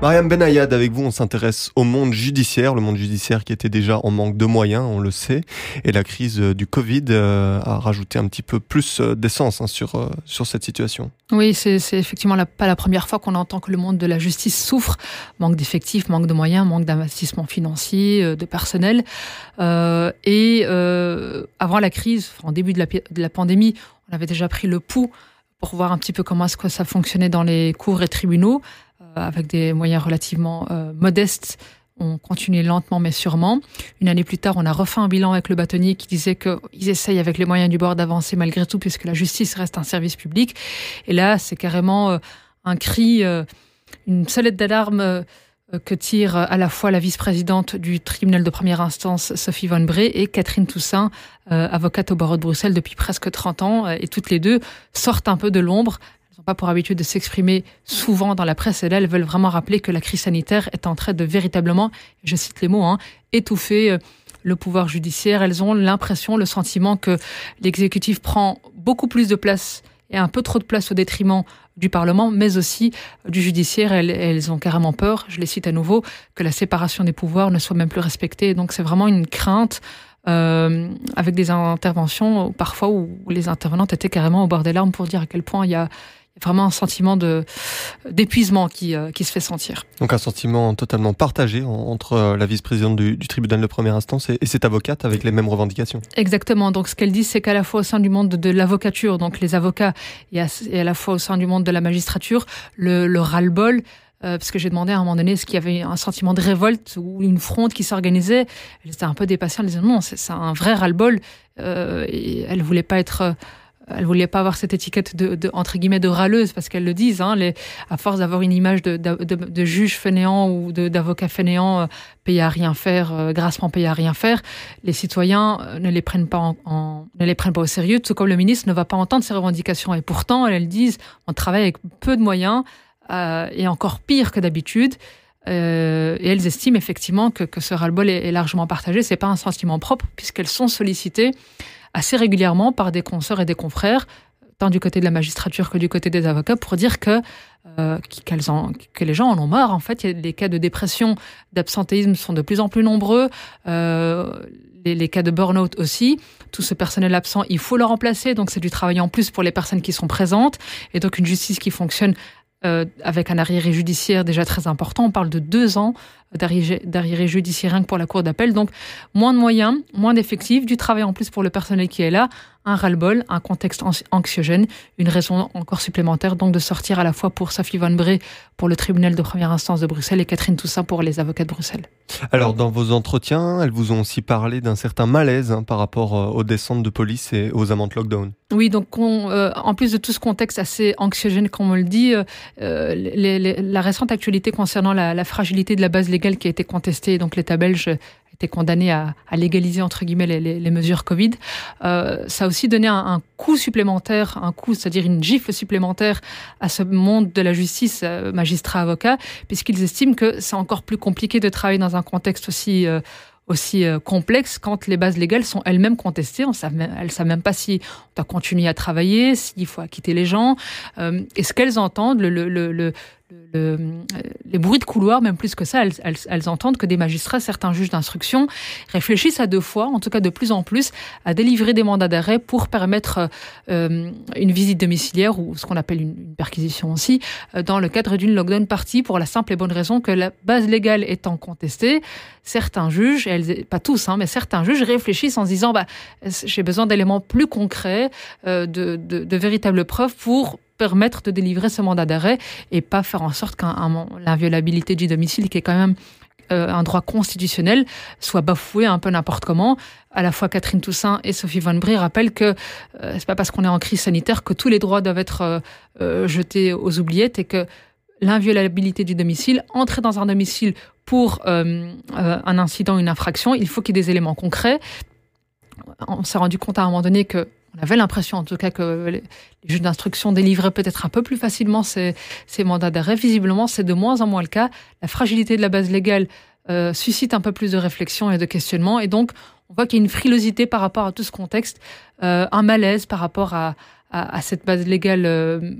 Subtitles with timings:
[0.00, 3.98] Mariam Benayad, avec vous, on s'intéresse au monde judiciaire, le monde judiciaire qui était déjà
[4.04, 5.40] en manque de moyens, on le sait,
[5.82, 9.60] et la crise euh, du Covid euh, a rajouté un petit peu plus euh, d'essence
[9.60, 11.10] hein, sur, sur cette situation.
[11.32, 14.64] Oui, c'est effectivement pas la première fois qu'on entend que le monde de la justice
[14.64, 14.98] souffre,
[15.40, 19.02] manque d'effectifs, manque de moyens, manque d'investissement financier, de personnel.
[19.58, 23.74] Et avant la crise, en début de la, de la pandémie,
[24.08, 25.10] on avait déjà pris le pouls
[25.60, 28.62] pour voir un petit peu comment est-ce que ça fonctionnait dans les cours et tribunaux.
[29.18, 31.58] Euh, avec des moyens relativement euh, modestes.
[32.00, 33.60] On continuait lentement mais sûrement.
[34.00, 36.88] Une année plus tard, on a refait un bilan avec le bâtonnier qui disait qu'ils
[36.88, 40.16] essayent avec les moyens du bord d'avancer malgré tout puisque la justice reste un service
[40.16, 40.54] public.
[41.06, 42.18] Et là, c'est carrément euh,
[42.64, 43.22] un cri,
[44.06, 45.24] une sonnette d'alarme
[45.84, 50.08] que tire à la fois la vice-présidente du tribunal de première instance, Sophie Von Bray,
[50.08, 51.10] et Catherine Toussaint,
[51.46, 53.88] avocate au barreau de Bruxelles depuis presque 30 ans.
[53.88, 54.60] Et toutes les deux
[54.92, 55.98] sortent un peu de l'ombre
[56.48, 59.80] pas pour habitude de s'exprimer souvent dans la presse, et là, elles veulent vraiment rappeler
[59.80, 61.90] que la crise sanitaire est en train de véritablement,
[62.24, 62.96] je cite les mots, hein,
[63.34, 63.98] étouffer euh,
[64.44, 65.42] le pouvoir judiciaire.
[65.42, 67.18] Elles ont l'impression, le sentiment que
[67.60, 71.42] l'exécutif prend beaucoup plus de place et un peu trop de place au détriment
[71.76, 72.92] du Parlement, mais aussi
[73.28, 73.92] du judiciaire.
[73.92, 76.02] Elles, elles, ont carrément peur, je les cite à nouveau,
[76.34, 78.54] que la séparation des pouvoirs ne soit même plus respectée.
[78.54, 79.82] Donc c'est vraiment une crainte
[80.28, 85.06] euh, avec des interventions parfois où les intervenantes étaient carrément au bord des larmes pour
[85.06, 85.88] dire à quel point il y a
[86.42, 87.44] vraiment un sentiment de
[88.10, 89.84] d'épuisement qui, euh, qui se fait sentir.
[90.00, 94.30] Donc un sentiment totalement partagé entre euh, la vice-présidente du, du, tribunal de première instance
[94.30, 96.00] et, cette avocate avec les mêmes revendications.
[96.16, 96.70] Exactement.
[96.70, 99.40] Donc ce qu'elle dit, c'est qu'à la fois au sein du monde de, l'avocature, donc
[99.40, 99.92] les avocats,
[100.32, 103.20] et à, et à, la fois au sein du monde de la magistrature, le, le
[103.20, 103.82] ras-le-bol.
[104.24, 106.34] Euh, parce que j'ai demandé à un moment donné est-ce qu'il y avait un sentiment
[106.34, 108.46] de révolte ou une fronde qui s'organisait.
[108.84, 109.58] Elle était un peu dépassée.
[109.60, 111.20] Elle disait non, c'est un vrai ras-le-bol.
[111.60, 113.34] Euh, et elle voulait pas être
[113.90, 117.20] elle voulait pas avoir cette étiquette de, entre guillemets de râleuse parce qu'elles le disent
[117.20, 117.54] hein, les,
[117.90, 121.86] à force d'avoir une image de, de, de juge fainéant ou d'avocat fainéant euh,
[122.24, 124.42] payé à rien faire euh, grassement payé à rien faire
[124.84, 128.14] les citoyens euh, ne les prennent pas en, ne les prennent pas au sérieux tout
[128.14, 129.94] comme le ministre ne va pas entendre ces revendications.
[129.94, 132.64] Et pourtant elles disent on travaille avec peu de moyens
[133.10, 134.94] euh, et encore pire que d'habitude
[135.48, 139.02] euh, et elles estiment effectivement que, que ce ras-le-bol est, est largement partagé.
[139.02, 141.32] C'est pas un sentiment propre puisqu'elles sont sollicitées
[141.94, 144.06] assez régulièrement par des consoeurs et des confrères,
[144.58, 147.20] tant du côté de la magistrature que du côté des avocats, pour dire que,
[147.78, 147.98] euh,
[148.48, 149.72] en, que les gens en ont marre.
[149.72, 151.14] En fait, les cas de dépression,
[151.52, 153.28] d'absentéisme sont de plus en plus nombreux.
[153.66, 154.32] Euh,
[154.84, 156.18] les, cas de burn-out aussi.
[156.50, 158.34] Tout ce personnel absent, il faut le remplacer.
[158.34, 160.58] Donc, c'est du travail en plus pour les personnes qui sont présentes.
[160.94, 162.14] Et donc, une justice qui fonctionne
[162.64, 165.04] euh, avec un arriéré judiciaire déjà très important.
[165.04, 165.94] On parle de deux ans
[166.34, 168.52] d'arriéré judiciaire rien que pour la cour d'appel.
[168.52, 168.70] Donc,
[169.14, 172.28] moins de moyens, moins d'effectifs, du travail en plus pour le personnel qui est là,
[172.68, 174.66] un ras-le-bol, un contexte anxiogène,
[174.98, 178.20] une raison encore supplémentaire donc de sortir à la fois pour Sophie Van Bré
[178.58, 181.48] pour le tribunal de première instance de Bruxelles et Catherine Toussaint pour les avocats de
[181.48, 181.86] Bruxelles.
[182.32, 186.14] Alors dans vos entretiens, elles vous ont aussi parlé d'un certain malaise hein, par rapport
[186.14, 188.32] euh, aux descentes de police et aux amendes lockdown.
[188.52, 191.84] Oui, donc on, euh, en plus de tout ce contexte assez anxiogène, comme on le
[191.84, 192.24] dit, euh,
[192.62, 196.46] euh les, les, la récente actualité concernant la, la, fragilité de la base légale qui
[196.46, 197.90] a été contestée, donc l'État belge
[198.38, 201.30] été condamné à, légaliser entre guillemets les, mesures Covid,
[201.84, 206.20] euh, ça a aussi donné un, un coût supplémentaire, un coût, c'est-à-dire une gifle supplémentaire
[206.60, 209.18] à ce monde de la justice, euh, magistrats, avocats,
[209.48, 214.58] puisqu'ils estiment que c'est encore plus compliqué de travailler dans un contexte aussi euh, complexe
[214.58, 216.44] quand les bases légales sont elles-mêmes contestées.
[216.44, 220.12] On elles ne savent même pas si on doit continuer à travailler, s'il faut acquitter
[220.12, 220.56] les gens.
[220.98, 222.92] Euh, et ce qu'elles entendent, le,
[223.52, 223.78] le,
[224.50, 227.90] les bruits de couloir, même plus que ça, elles, entendent que des magistrats, certains juges
[227.90, 228.46] d'instruction,
[228.90, 230.92] réfléchissent à deux fois, en tout cas de plus en plus,
[231.26, 233.28] à délivrer des mandats d'arrêt pour permettre
[233.70, 237.20] euh, une visite domiciliaire ou ce qu'on appelle une, perquisition aussi,
[237.54, 240.32] euh, dans le cadre d'une lockdown partie, pour la simple et bonne raison que la
[240.44, 242.00] base légale étant contestée,
[242.44, 243.28] certains juges,
[243.68, 245.84] pas tous, hein, mais certains juges réfléchissent en se disant, bah,
[246.24, 248.10] j'ai besoin d'éléments plus concrets,
[248.46, 252.38] euh, de véritables preuves pour permettre de délivrer ce mandat d'arrêt
[252.70, 255.94] et pas faire en sorte qu'un l'inviolabilité du domicile, qui est quand même
[256.50, 257.84] euh, un droit constitutionnel,
[258.20, 259.76] soit bafoué un peu n'importe comment.
[260.10, 262.54] À la fois Catherine Toussaint et Sophie Van Brie rappellent que
[263.02, 265.42] euh, c'est pas parce qu'on est en crise sanitaire que tous les droits doivent être
[265.42, 265.60] euh,
[266.00, 267.66] euh jetés aux oubliettes et que
[268.22, 270.72] l'inviolabilité du domicile, entrer dans un domicile
[271.04, 274.80] pour un incident, une infraction, il faut qu'il y ait des éléments concrets.
[276.08, 278.70] On s'est rendu compte à un moment donné que on avait l'impression en tout cas
[278.70, 279.22] que les
[279.64, 282.14] juges d'instruction délivraient peut-être un peu plus facilement ces,
[282.64, 283.14] mandats d'arrêt.
[283.14, 284.70] Visiblement, c'est de moins en moins le cas.
[285.02, 286.28] La fragilité de la base légale
[286.70, 289.00] euh, suscite un peu plus de réflexion et de questionnement.
[289.00, 289.32] Et donc,
[289.70, 291.80] on voit qu'il y a une frilosité par rapport à tout ce contexte,
[292.22, 293.74] euh, un malaise par rapport à,
[294.10, 295.72] à, cette base légale euh,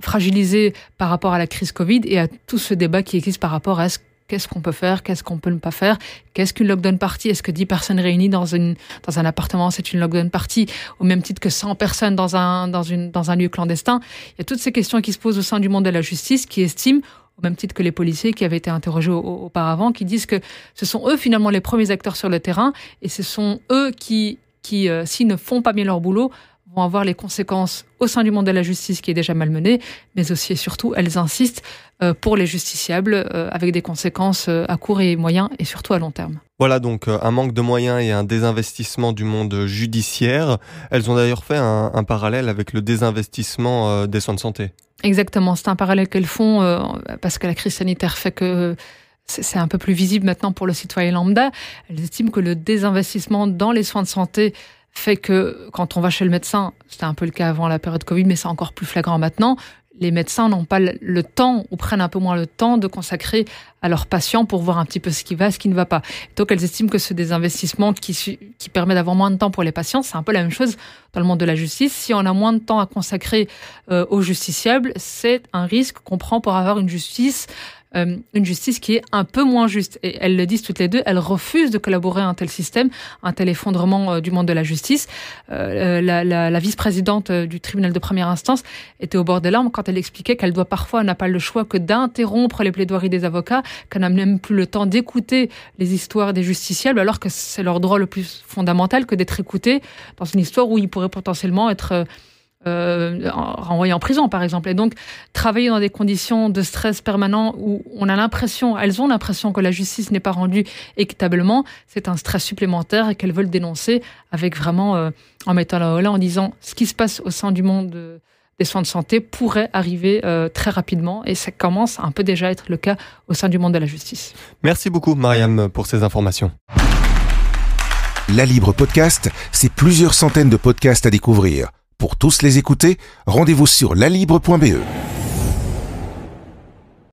[0.00, 3.50] fragilisée par rapport à la crise Covid et à tout ce débat qui existe par
[3.50, 3.98] rapport à ce
[4.28, 5.98] qu'est-ce qu'on peut faire, qu'est-ce qu'on peut ne pas faire,
[6.34, 8.76] qu'est-ce qu'une lockdown party, est-ce que 10 personnes réunies dans, une,
[9.06, 10.66] dans un appartement, c'est une lockdown party,
[11.00, 14.00] au même titre que 100 personnes dans un, dans, une, dans un lieu clandestin?
[14.36, 16.02] Il y a toutes ces questions qui se posent au sein du monde de la
[16.02, 17.00] justice qui estiment
[17.38, 20.40] au même titre que les policiers qui avaient été interrogés auparavant, qui disent que
[20.74, 24.38] ce sont eux finalement les premiers acteurs sur le terrain et ce sont eux qui,
[24.62, 26.32] qui euh, s'ils ne font pas bien leur boulot,
[26.74, 29.80] vont avoir les conséquences au sein du monde de la justice qui est déjà malmené,
[30.14, 31.62] mais aussi et surtout, elles insistent
[32.02, 35.98] euh, pour les justiciables euh, avec des conséquences à court et moyen et surtout à
[35.98, 36.38] long terme.
[36.58, 40.58] Voilà donc un manque de moyens et un désinvestissement du monde judiciaire.
[40.90, 44.72] Elles ont d'ailleurs fait un, un, parallèle avec le désinvestissement des soins de santé.
[45.02, 46.80] Exactement, c'est un parallèle qu'elles font euh,
[47.20, 48.74] parce que la crise sanitaire fait que
[49.26, 51.50] c'est un peu plus visible maintenant pour le citoyen lambda.
[51.88, 54.54] Elles estiment que le désinvestissement dans les soins de santé
[54.92, 57.78] fait que quand on va chez le médecin, c'était un peu le cas avant la
[57.78, 59.56] période Covid, mais c'est encore plus flagrant maintenant,
[60.00, 63.44] les médecins n'ont pas le temps ou prennent un peu moins le temps de consacrer
[63.82, 65.86] à leurs patients pour voir un petit peu ce qui va, ce qui ne va
[65.86, 66.02] pas.
[66.36, 69.72] Donc elles estiment que ce désinvestissement qui, qui permet d'avoir moins de temps pour les
[69.72, 70.76] patients, c'est un peu la même chose
[71.12, 71.92] dans le monde de la justice.
[71.92, 73.48] Si on a moins de temps à consacrer
[73.90, 77.46] euh, aux justiciables, c'est un risque qu'on prend pour avoir une justice
[77.96, 79.98] euh, une justice qui est un peu moins juste.
[80.02, 82.90] Et elles le disent toutes les deux, elles refusent de collaborer à un tel système,
[83.22, 85.06] un tel effondrement euh, du monde de la justice.
[85.50, 88.62] Euh, la, la, la vice-présidente du tribunal de première instance
[89.00, 91.64] était au bord des larmes quand elle expliquait qu'elle doit parfois, n'a pas le choix
[91.64, 96.32] que d'interrompre les plaidoiries des avocats, qu'elle n'a même plus le temps d'écouter les histoires
[96.32, 99.80] des justiciables, alors que c'est leur droit le plus fondamental que d'être écouté
[100.18, 102.04] dans une histoire où ils pourraient potentiellement être
[102.68, 104.68] euh, renvoyés en prison, par exemple.
[104.68, 104.94] Et donc,
[105.32, 109.60] travailler dans des conditions de stress permanent où on a l'impression, elles ont l'impression que
[109.60, 110.64] la justice n'est pas rendue
[110.96, 115.10] équitablement, c'est un stress supplémentaire et qu'elles veulent dénoncer avec vraiment, euh,
[115.46, 118.20] en mettant la là en disant ce qui se passe au sein du monde
[118.58, 122.48] des soins de santé pourrait arriver euh, très rapidement et ça commence un peu déjà
[122.48, 122.96] à être le cas
[123.28, 124.34] au sein du monde de la justice.
[124.62, 126.50] Merci beaucoup, Mariam, pour ces informations.
[128.34, 131.70] La Libre Podcast, c'est plusieurs centaines de podcasts à découvrir.
[131.98, 132.96] Pour tous les écouter,
[133.26, 134.76] rendez-vous sur lalibre.be.